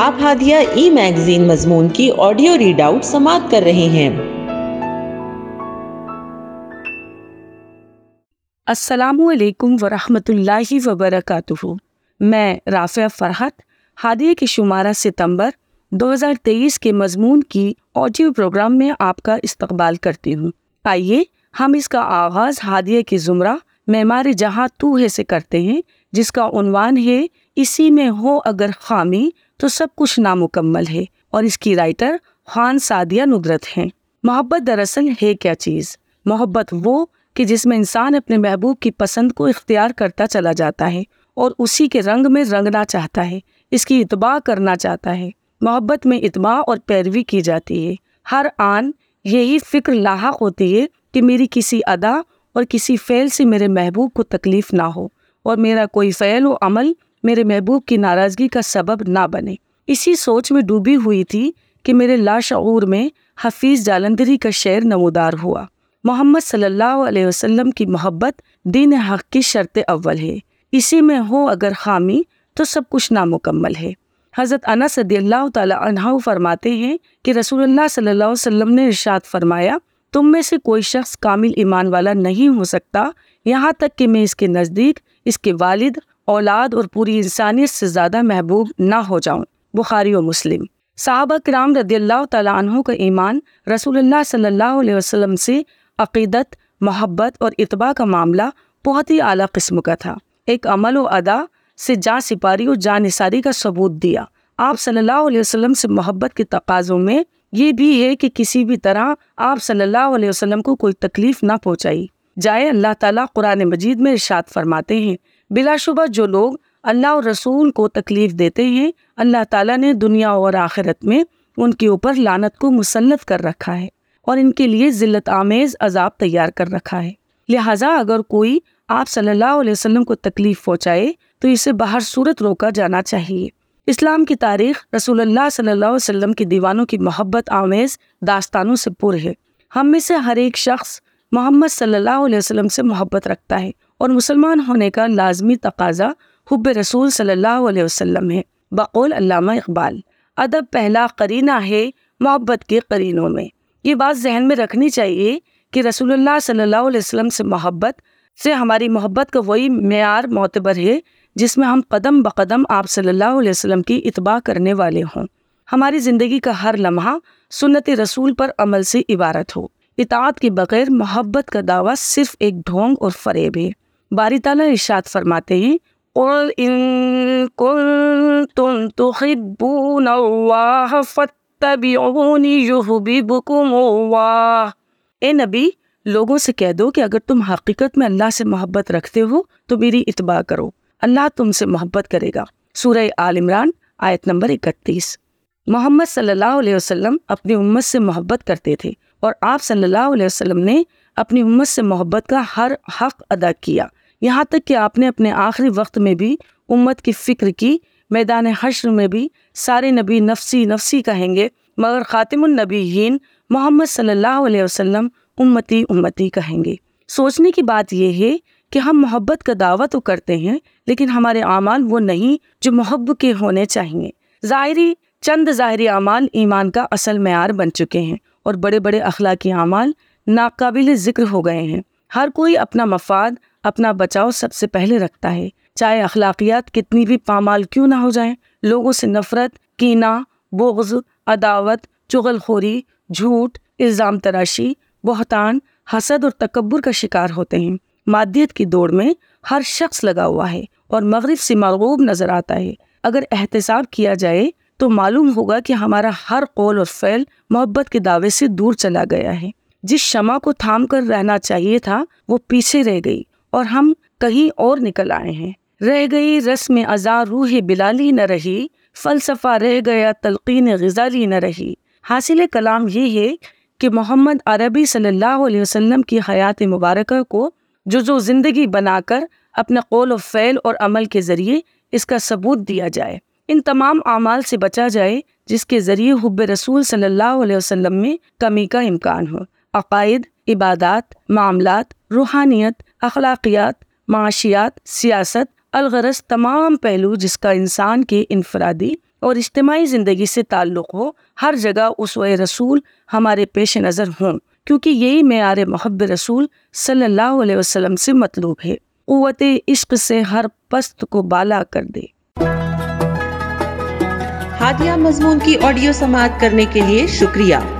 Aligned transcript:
آپ 0.00 0.14
ہادیہ 0.22 0.56
ای 0.56 0.90
میگزین 0.90 1.48
مضمون 1.48 1.88
کی 1.88 2.10
آڈیو 2.18 2.58
ریڈ 2.58 2.80
آؤٹ 2.80 3.04
سماعت 3.04 3.50
کر 3.50 3.60
رہے 3.62 3.72
ہیں۔ 3.72 4.08
السلام 8.66 9.20
علیکم 9.20 9.76
ورحمۃ 9.82 10.28
اللہ 10.28 10.72
وبرکاتہ۔ 10.84 11.66
میں 12.20 12.58
رافع 12.66 13.06
فرحت، 13.18 13.60
ہادیہ 14.04 14.34
کے 14.34 14.46
شمارہ 14.46 14.92
ستمبر 14.92 15.50
دو 15.90 16.12
ہزار 16.12 16.32
تیئیس 16.42 16.78
کے 16.78 16.92
مضمون 16.92 17.40
کی 17.40 17.72
آڈیو 17.94 18.32
پروگرام 18.32 18.78
میں 18.78 18.92
آپ 18.98 19.16
کا 19.16 19.36
استقبال 19.42 19.94
کرتی 19.94 20.34
ہوں۔ 20.34 20.50
آئیے، 20.84 21.22
ہم 21.60 21.72
اس 21.76 21.88
کا 21.88 22.00
آغاز 22.00 22.54
ہادیہ 22.64 23.02
کے 23.02 23.18
زمرہ 23.18 23.54
معمار 23.86 24.24
جہاں 24.36 24.68
تو 24.76 24.98
ہے 24.98 25.08
سے 25.08 25.24
کرتے 25.24 25.60
ہیں، 25.60 25.80
جس 26.12 26.32
کا 26.32 26.46
عنوان 26.46 26.96
ہے، 26.96 27.26
اسی 27.56 27.90
میں 27.90 28.10
ہو 28.10 28.38
اگر 28.44 28.70
خامی 28.80 29.30
تو 29.60 29.68
سب 29.68 29.86
کچھ 29.96 30.20
نامکمل 30.20 30.82
ہے 30.90 31.04
اور 31.30 31.42
اس 31.42 31.58
کی 31.58 31.76
رائٹر 31.76 32.16
خان 32.46 32.78
سعدیہ 32.78 33.22
ندرت 33.22 33.78
ہیں۔ 33.78 33.88
محبت 34.22 34.66
دراصل 34.66 35.08
ہے 35.22 35.34
کیا 35.34 35.54
چیز؟ 35.54 35.96
محبت 36.24 36.74
وہ 36.84 37.06
کہ 37.34 37.44
جس 37.44 37.66
میں 37.66 37.76
انسان 37.76 38.14
اپنے 38.14 38.36
محبوب 38.36 38.78
کی 38.78 38.90
پسند 38.90 39.32
کو 39.32 39.46
اختیار 39.46 39.90
کرتا 39.96 40.26
چلا 40.26 40.52
جاتا 40.52 40.92
ہے 40.92 41.02
اور 41.34 41.50
اسی 41.58 41.88
کے 41.88 42.02
رنگ 42.02 42.26
میں 42.32 42.44
رنگنا 42.44 42.84
چاہتا 42.84 43.30
ہے، 43.30 43.38
اس 43.70 43.86
کی 43.86 44.00
اتباع 44.00 44.38
کرنا 44.44 44.76
چاہتا 44.76 45.18
ہے۔ 45.18 45.30
محبت 45.60 46.06
میں 46.06 46.18
اتباع 46.18 46.62
اور 46.66 46.76
پیروی 46.86 47.24
کی 47.24 47.40
جاتی 47.40 47.88
ہے۔ 47.88 47.94
ہر 48.32 48.46
آن 48.58 48.90
یہی 49.24 49.58
فکر 49.66 49.92
لاحق 49.92 50.42
ہوتی 50.42 50.80
ہے 50.80 50.86
کہ 51.12 51.22
میری 51.22 51.46
کسی 51.50 51.80
ادا 51.86 52.20
اور 52.52 52.64
کسی 52.68 52.96
فعل 52.96 53.28
سے 53.28 53.44
میرے 53.44 53.68
محبوب 53.68 54.12
کو 54.12 54.22
تکلیف 54.22 54.72
نہ 54.72 54.82
ہو 54.82 55.08
اور 55.42 55.56
میرا 55.56 55.86
کوئی 55.86 56.10
فعل 56.10 56.46
و 56.46 56.54
عمل 56.60 56.92
میرے 57.22 57.44
محبوب 57.44 57.84
کی 57.84 57.96
ناراضگی 57.96 58.48
کا 58.48 58.62
سبب 58.62 59.02
نہ 59.08 59.26
بنے۔ 59.32 59.54
اسی 59.86 60.14
سوچ 60.14 60.52
میں 60.52 60.62
ڈوبی 60.62 60.96
ہوئی 60.96 61.24
تھی 61.24 61.52
کہ 61.82 61.94
میرے 61.94 62.16
لاشعور 62.16 62.82
میں 62.82 63.08
حفیظ 63.44 63.84
جالندری 63.84 64.36
کا 64.36 64.50
شعر 64.50 64.80
نمودار 64.84 65.32
ہوا۔ 65.42 65.64
محمد 66.04 66.44
صلی 66.44 66.64
اللہ 66.64 67.04
علیہ 67.08 67.26
وسلم 67.26 67.70
کی 67.70 67.86
محبت 67.86 68.42
دین 68.64 68.92
حق 68.92 69.22
کی 69.22 69.40
شرط 69.40 69.78
اول 69.88 70.18
ہے۔ 70.18 70.38
اسی 70.72 71.00
میں 71.00 71.20
ہو 71.28 71.48
اگر 71.48 71.72
خامی 71.76 72.22
تو 72.54 72.64
سب 72.64 72.82
کچھ 72.90 73.12
نامکمل 73.12 73.72
ہے۔ 73.80 73.92
حضرت 74.38 74.68
انس 74.68 74.92
صدی 74.92 75.16
اللہ 75.16 75.48
تعالیٰ 75.54 75.76
عنہ 75.80 76.18
فرماتے 76.24 76.70
ہیں 76.70 76.96
کہ 77.24 77.30
رسول 77.30 77.62
اللہ 77.62 77.88
صلی 77.90 78.10
اللہ 78.10 78.24
علیہ 78.24 78.32
وسلم 78.32 78.68
نے 78.68 78.86
ارشاد 78.86 79.20
فرمایا، 79.24 79.76
تم 80.12 80.30
میں 80.30 80.42
سے 80.42 80.56
کوئی 80.64 80.82
شخص 80.82 81.16
کامل 81.16 81.50
ایمان 81.56 81.86
والا 81.86 82.12
نہیں 82.12 82.48
ہو 82.48 82.64
سکتا، 82.64 83.10
یہاں 83.44 83.72
تک 83.72 83.98
کہ 83.98 84.06
میں 84.06 84.22
اس 84.22 84.36
کے 84.36 84.46
نزدیک 84.46 84.98
اس 85.24 85.38
کے 85.38 85.52
والد 85.60 85.98
اولاد 86.30 86.74
اور 86.74 86.84
پوری 86.92 87.16
انسانیت 87.16 87.70
سے 87.70 87.86
زیادہ 87.86 88.22
محبوب 88.22 88.68
نہ 88.78 88.94
ہو 88.94 89.18
جاؤں۔ 89.18 89.44
بخاری 89.74 90.14
و 90.14 90.22
مسلم۔ 90.22 90.64
صحابہ 90.96 91.36
کرام 91.44 91.76
رضی 91.76 91.94
اللہ 91.94 92.24
تعالیٰ 92.30 92.58
عنہ 92.58 92.82
کا 92.82 92.92
ایمان 92.92 93.38
رسول 93.74 93.98
اللہ 93.98 94.22
صلی 94.26 94.44
اللہ 94.44 94.78
علیہ 94.80 94.94
وسلم 94.94 95.36
سے 95.36 95.62
عقیدت، 95.98 96.56
محبت 96.80 97.32
اور 97.40 97.52
اتباع 97.58 97.92
کا 97.92 98.04
معاملہ 98.04 98.42
بہت 98.86 99.10
ہی 99.10 99.20
اعلیٰ 99.20 99.46
قسم 99.52 99.80
کا 99.80 99.94
تھا۔ 99.94 100.14
ایک 100.46 100.66
عمل 100.66 100.96
و 100.96 101.08
ادا 101.08 101.44
سے 101.86 101.94
جان 101.94 102.20
سپاری 102.20 102.66
اور 102.66 102.74
جان 102.74 103.02
نثاری 103.02 103.42
کا 103.42 103.52
ثبوت 103.52 103.92
دیا۔ 103.92 104.24
آپ 104.58 104.80
صلی 104.80 104.98
اللہ 104.98 105.26
علیہ 105.28 105.40
وسلم 105.40 105.74
سے 105.74 105.88
محبت 105.88 106.34
کے 106.34 106.44
تقاضوں 106.44 106.98
میں 106.98 107.22
یہ 107.52 107.72
بھی 107.72 108.04
ہے 108.04 108.16
کہ 108.16 108.28
کسی 108.34 108.64
بھی 108.64 108.76
طرح 108.76 109.14
آپ 109.36 109.62
صلی 109.62 109.82
اللہ 109.82 110.14
علیہ 110.14 110.28
وسلم 110.28 110.62
کو 110.62 110.76
کوئی 110.76 110.92
تکلیف 110.92 111.42
نہ 111.42 111.52
پہنچائی۔ 111.62 112.06
جائے 112.40 112.68
اللہ 112.68 112.92
تعالیٰ 113.00 113.24
قرآن 113.34 113.62
مجید 113.64 114.00
میں 114.00 114.12
ارشاد 114.12 114.42
فرماتے 114.54 114.96
ہیں 114.96 115.16
بلا 115.50 115.76
شبہ 115.76 116.06
جو 116.06 116.26
لوگ 116.26 116.52
اللہ 116.82 117.06
اور 117.06 117.22
رسول 117.22 117.70
کو 117.70 117.88
تکلیف 117.88 118.32
دیتے 118.32 118.64
ہیں، 118.64 118.90
اللہ 119.16 119.44
تعالیٰ 119.50 119.78
نے 119.78 119.92
دنیا 119.92 120.30
اور 120.30 120.54
آخرت 120.54 121.04
میں 121.04 121.24
ان 121.56 121.74
کے 121.74 121.88
اوپر 121.88 122.14
لانت 122.14 122.58
کو 122.58 122.70
مسلط 122.70 123.24
کر 123.24 123.40
رکھا 123.40 123.80
ہے 123.80 123.88
اور 124.22 124.36
ان 124.36 124.52
کے 124.52 124.66
لیے 124.66 124.90
ذلت 124.90 125.28
آمیز 125.28 125.76
عذاب 125.80 126.10
تیار 126.16 126.48
کر 126.48 126.68
رکھا 126.68 127.02
ہے۔ 127.02 127.12
لہٰذا 127.48 127.86
اگر 127.86 128.20
کوئی 128.20 128.58
آپ 128.88 129.08
صلی 129.08 129.30
اللہ 129.30 129.58
علیہ 129.60 129.72
وسلم 129.72 130.04
کو 130.04 130.14
تکلیف 130.14 130.64
پہنچائے 130.64 131.12
تو 131.38 131.48
اسے 131.48 131.72
باہر 131.72 132.00
صورت 132.00 132.42
روکا 132.42 132.68
جانا 132.74 133.02
چاہیے۔ 133.02 133.48
اسلام 133.86 134.24
کی 134.24 134.34
تاریخ 134.34 134.86
رسول 134.96 135.20
اللہ 135.20 135.48
صلی 135.52 135.70
اللہ 135.70 135.84
علیہ 135.84 135.94
وسلم 135.94 136.32
کی 136.32 136.44
دیوانوں 136.44 136.86
کی 136.86 136.98
محبت 136.98 137.50
آمیز 137.50 137.98
داستانوں 138.26 138.74
سے 138.74 138.90
پر 138.90 139.14
ہے۔ 139.14 139.32
ہم 139.76 139.90
میں 139.90 140.00
سے 140.00 140.14
ہر 140.14 140.36
ایک 140.36 140.56
شخص 140.56 141.00
محمد 141.32 141.72
صلی 141.72 141.94
اللہ 141.94 142.24
علیہ 142.26 142.38
وسلم 142.38 142.68
سے 142.68 142.82
محبت 142.82 143.28
رکھتا 143.28 143.60
ہے۔ 143.60 143.70
اور 144.00 144.10
مسلمان 144.10 144.60
ہونے 144.68 144.90
کا 144.90 145.06
لازمی 145.06 145.56
تقاضا 145.56 146.08
حب 146.52 146.68
رسول 146.80 147.10
صلی 147.10 147.30
اللہ 147.30 147.66
علیہ 147.68 147.84
وسلم 147.84 148.30
ہے۔ 148.30 148.42
بقول 148.70 149.12
علامہ 149.12 149.52
اقبال، 149.52 150.00
ادب 150.36 150.64
پہلا 150.72 151.06
قرینہ 151.16 151.50
ہے 151.68 151.90
محبت 152.20 152.64
کے 152.64 152.80
قرینوں 152.80 153.28
میں۔ 153.28 153.44
یہ 153.84 153.94
بات 153.94 154.18
ذہن 154.18 154.48
میں 154.48 154.56
رکھنی 154.56 154.88
چاہیے 154.88 155.38
کہ 155.72 155.80
رسول 155.80 156.12
اللہ 156.12 156.38
صلی 156.42 156.60
اللہ 156.60 156.76
علیہ 156.76 156.98
وسلم 156.98 157.28
سے 157.28 157.44
محبت 157.44 158.02
سے 158.42 158.52
ہماری 158.52 158.88
محبت 158.88 159.30
کا 159.30 159.40
وہی 159.46 159.68
معیار 159.68 160.24
معتبر 160.24 160.76
ہے 160.76 161.00
جس 161.34 161.58
میں 161.58 161.68
ہم 161.68 161.80
قدم 161.88 162.22
بقدم 162.22 162.62
آپ 162.68 162.90
صلی 162.90 163.08
اللہ 163.08 163.38
علیہ 163.38 163.50
وسلم 163.50 163.82
کی 163.82 164.02
اتباع 164.04 164.38
کرنے 164.44 164.74
والے 164.74 165.02
ہوں۔ 165.02 165.26
ہماری 165.72 165.98
زندگی 165.98 166.38
کا 166.38 166.62
ہر 166.62 166.74
لمحہ 166.78 167.16
سنت 167.50 167.90
رسول 167.90 168.34
پر 168.34 168.50
عمل 168.58 168.82
سے 168.82 169.02
عبارت 169.08 169.56
ہو۔ 169.56 169.66
اطاعت 169.98 170.40
کے 170.40 170.50
بغیر 170.50 170.84
محبت 170.90 171.50
کا 171.50 171.60
دعویٰ 171.68 171.94
صرف 171.96 172.36
ایک 172.40 172.54
ڈھونگ 172.54 172.94
اور 173.00 173.10
فریب 173.10 173.52
ہے۔ 173.56 173.70
باری 174.10 174.38
تعالیٰ 174.38 174.68
ارشاد 174.68 175.02
فرماتے 175.06 175.56
ہیں، 175.56 175.78
قل 176.14 176.50
ان 176.56 176.74
کنتم 177.56 178.88
تحبون 178.88 180.08
اللہ 180.08 181.00
فاتبعونی 181.14 182.66
یحببکم 182.66 183.74
اللہ 183.74 184.68
اے 185.20 185.32
نبی، 185.32 185.68
لوگوں 186.04 186.38
سے 186.38 186.52
کہہ 186.52 186.72
دو 186.72 186.90
کہ 186.90 187.00
اگر 187.00 187.18
تم 187.18 187.40
حقیقت 187.40 187.98
میں 187.98 188.06
اللہ 188.06 188.30
سے 188.32 188.44
محبت 188.44 188.90
رکھتے 188.90 189.20
ہو 189.20 189.42
تو 189.66 189.78
میری 189.78 190.04
اتباع 190.06 190.42
کرو۔ 190.42 190.70
اللہ 191.02 191.28
تم 191.36 191.52
سے 191.52 191.66
محبت 191.66 192.08
کرے 192.08 192.30
گا۔ 192.34 192.44
سورہ 192.74 193.08
آل 193.18 193.36
عمران، 193.36 193.70
آیت 193.98 194.26
نمبر 194.26 194.50
اکتیس۔ 194.50 195.18
محمد 195.66 196.10
صلی 196.10 196.30
اللہ 196.30 196.58
علیہ 196.58 196.74
وسلم 196.74 197.16
اپنی 197.28 197.54
امت 197.54 197.84
سے 197.84 197.98
محبت 197.98 198.46
کرتے 198.46 198.76
تھے 198.76 198.92
اور 199.20 199.32
آپ 199.40 199.62
صلی 199.62 199.82
اللہ 199.82 200.10
علیہ 200.14 200.26
وسلم 200.26 200.58
نے 200.58 200.82
اپنی 201.16 201.40
امت 201.40 201.68
سے 201.68 201.82
محبت 201.82 202.26
کا 202.26 202.42
ہر 202.56 202.72
حق 203.00 203.22
ادا 203.30 203.52
کیا۔ 203.60 203.86
یہاں 204.20 204.44
تک 204.44 204.66
کہ 204.66 204.76
آپ 204.76 204.98
نے 204.98 205.08
اپنے 205.08 205.32
آخری 205.32 205.68
وقت 205.74 205.98
میں 205.98 206.14
بھی 206.14 206.36
امت 206.68 207.02
کی 207.02 207.12
فکر 207.12 207.50
کی، 207.50 207.78
میدان 208.10 208.46
حشر 208.46 208.90
میں 208.90 209.06
بھی 209.06 209.28
سارے 209.54 209.90
نبی 209.90 210.20
نفسی 210.20 210.64
نفسی 210.64 211.02
کہیں 211.02 211.34
گے، 211.34 211.48
مگر 211.76 212.02
خاتم 212.08 212.44
النبی 212.44 213.10
محمد 213.50 213.90
صلی 213.90 214.10
اللہ 214.10 214.46
علیہ 214.46 214.62
وسلم 214.62 215.08
امتی 215.38 215.84
امتی 215.88 216.30
کہیں 216.30 216.64
گے۔ 216.64 216.74
سوچنے 217.08 217.50
کی 217.50 217.62
بات 217.62 217.92
یہ 217.92 218.24
ہے 218.24 218.36
کہ 218.72 218.78
ہم 218.78 219.00
محبت 219.00 219.42
کا 219.42 219.52
دعویٰ 219.60 219.86
تو 219.90 220.00
کرتے 220.00 220.36
ہیں، 220.36 220.58
لیکن 220.86 221.08
ہمارے 221.08 221.42
اعمال 221.42 221.82
وہ 221.90 222.00
نہیں 222.00 222.36
جو 222.60 222.72
محبت 222.72 223.20
کے 223.20 223.32
ہونے 223.40 223.64
چاہیے۔ 223.64 224.10
ظاہری، 224.46 224.92
چند 225.20 225.48
ظاہری 225.50 225.88
اعمال 225.88 226.26
ایمان 226.32 226.70
کا 226.70 226.86
اصل 226.90 227.18
معیار 227.18 227.50
بن 227.50 227.72
چکے 227.72 228.00
ہیں 228.00 228.16
اور 228.42 228.54
بڑے 228.54 228.80
بڑے 228.80 229.00
اخلاقی 229.00 229.52
اعمال 229.52 229.92
ناقابل 230.26 230.94
ذکر 230.94 231.24
ہو 231.32 231.40
گئے 231.40 231.62
ہیں۔ 231.62 231.82
ہر 232.16 232.28
کوئی 232.34 232.56
اپنا 232.56 232.84
مفاد 232.84 233.30
اپنا 233.62 233.92
بچاؤ 233.92 234.30
سب 234.30 234.52
سے 234.52 234.66
پہلے 234.66 234.98
رکھتا 234.98 235.34
ہے۔ 235.34 235.48
چاہے 235.74 236.02
اخلاقیات 236.02 236.70
کتنی 236.70 237.06
بھی 237.06 237.16
پامال 237.16 237.62
کیوں 237.62 237.86
نہ 237.86 237.94
ہو 237.94 238.10
جائیں، 238.10 238.34
لوگوں 238.62 238.92
سے 238.92 239.06
نفرت 239.06 239.78
کینا 239.78 240.22
بغض، 240.52 240.94
عداوت 241.26 241.86
چغل 242.08 242.38
خوری 242.38 242.80
جھوٹ، 243.14 243.58
الزام 243.78 244.18
تراشی، 244.18 244.72
بہتان، 245.04 245.58
حسد 245.92 246.24
اور 246.24 246.32
تکبر 246.32 246.80
کا 246.80 246.90
شکار 246.90 247.28
ہوتے 247.36 247.56
ہیں۔ 247.56 247.76
مادیت 248.06 248.52
کی 248.52 248.64
دوڑ 248.64 248.90
میں 248.90 249.14
ہر 249.50 249.60
شخص 249.64 250.04
لگا 250.04 250.26
ہوا 250.26 250.52
ہے 250.52 250.64
اور 250.86 251.02
مغرب 251.02 251.40
سے 251.40 251.54
مرغوب 251.54 252.02
نظر 252.02 252.28
آتا 252.28 252.54
ہے۔ 252.54 252.74
اگر 253.02 253.22
احتساب 253.30 253.84
کیا 253.90 254.14
جائے 254.14 254.50
تو 254.76 254.90
معلوم 254.90 255.32
ہوگا 255.36 255.60
کہ 255.60 255.72
ہمارا 255.72 256.10
ہر 256.30 256.42
قول 256.54 256.78
اور 256.78 256.86
فعل 256.86 257.22
محبت 257.50 257.90
کے 257.90 257.98
دعوے 257.98 258.30
سے 258.30 258.46
دور 258.46 258.72
چلا 258.72 259.04
گیا 259.10 259.42
ہے۔ 259.42 259.50
جس 259.82 260.00
شمع 260.00 260.38
کو 260.38 260.52
تھام 260.52 260.86
کر 260.86 261.02
رہنا 261.02 261.38
چاہیے 261.38 261.78
تھا، 261.78 262.04
وہ 262.28 262.38
پیچھے 262.48 262.82
رہ 262.82 263.00
گئی۔ 263.04 263.22
اور 263.50 263.64
ہم 263.64 263.92
کہیں 264.20 264.50
اور 264.56 264.78
نکل 264.78 265.10
آئے 265.10 265.30
ہیں۔ 265.30 265.52
رہ 265.80 266.06
گئی 266.12 266.40
رسم 266.40 266.74
ازا 266.88 267.24
روح 267.30 267.50
بلالی 267.66 268.10
نہ 268.10 268.20
رہی، 268.20 268.66
فلسفہ 269.02 269.48
رہ 269.48 269.80
گیا 269.86 270.12
تلقین 270.22 270.68
غزالی 270.80 271.26
نہ 271.26 271.34
رہی۔ 271.34 271.74
حاصل 272.10 272.40
کلام 272.52 272.86
یہ 272.88 273.20
ہے 273.20 273.34
کہ 273.78 273.90
محمد 273.90 274.34
عربی 274.46 274.84
صلی 274.84 275.08
اللہ 275.08 275.46
علیہ 275.46 275.60
وسلم 275.60 276.02
کی 276.02 276.18
حیات 276.28 276.62
مبارکہ 276.62 277.22
کو 277.22 277.50
جو 277.86 278.00
جو 278.00 278.18
زندگی 278.18 278.66
بنا 278.66 279.00
کر 279.06 279.24
اپنے 279.52 279.80
قول 279.88 280.12
و 280.12 280.16
فعل 280.16 280.56
اور 280.64 280.74
عمل 280.80 281.04
کے 281.04 281.20
ذریعے 281.20 281.60
اس 281.92 282.06
کا 282.06 282.18
ثبوت 282.18 282.58
دیا 282.58 282.88
جائے۔ 282.88 283.18
ان 283.48 283.60
تمام 283.60 284.00
اعمال 284.06 284.42
سے 284.42 284.56
بچا 284.56 284.88
جائے 284.88 285.20
جس 285.46 285.66
کے 285.66 285.80
ذریعے 285.80 286.12
حب 286.12 286.40
رسول 286.40 286.82
صلی 286.82 287.04
اللہ 287.04 287.38
علیہ 287.42 287.56
وسلم 287.56 287.96
میں 287.96 288.16
کمی 288.40 288.66
کا 288.66 288.80
امکان 288.80 289.26
ہو۔ 289.26 289.38
عقائد، 289.74 290.22
عبادات، 290.48 291.30
معاملات، 291.30 292.12
روحانیت 292.12 292.82
اخلاقیات، 293.02 293.74
معاشیات، 294.08 294.80
سیاست، 294.84 295.60
الغرض 295.72 296.22
تمام 296.22 296.76
پہلو 296.76 297.14
جس 297.14 297.38
کا 297.38 297.50
انسان 297.50 298.04
کے 298.04 298.24
انفرادی 298.28 298.90
اور 299.20 299.36
اجتماعی 299.36 299.86
زندگی 299.86 300.26
سے 300.26 300.42
تعلق 300.42 300.94
ہو، 300.94 301.10
ہر 301.42 301.54
جگہ 301.56 301.88
اسوہ 301.98 302.26
رسول 302.26 302.80
ہمارے 303.12 303.46
پیش 303.46 303.76
نظر 303.76 304.08
ہوں، 304.08 304.38
کیونکہ 304.64 304.90
یہی 304.90 305.22
معیار 305.22 305.56
محب 305.66 306.02
رسول 306.02 306.46
صلی 306.72 307.04
اللہ 307.04 307.40
علیہ 307.42 307.56
وسلم 307.56 307.96
سے 307.96 308.12
مطلوب 308.12 308.56
ہے۔ 308.64 308.74
قوت 309.04 309.42
عشق 309.68 309.94
سے 309.94 310.20
ہر 310.20 310.44
پست 310.68 311.04
کو 311.10 311.22
بالا 311.22 311.62
کر 311.70 311.82
دے۔ 311.84 312.00
ہادیہ 314.60 314.92
مضمون 314.92 315.38
کی 315.44 315.56
آڈیو 315.62 315.92
سماعت 315.92 316.40
کرنے 316.40 316.64
کے 316.72 316.80
لیے 316.80 317.06
شکریہ۔ 317.06 317.56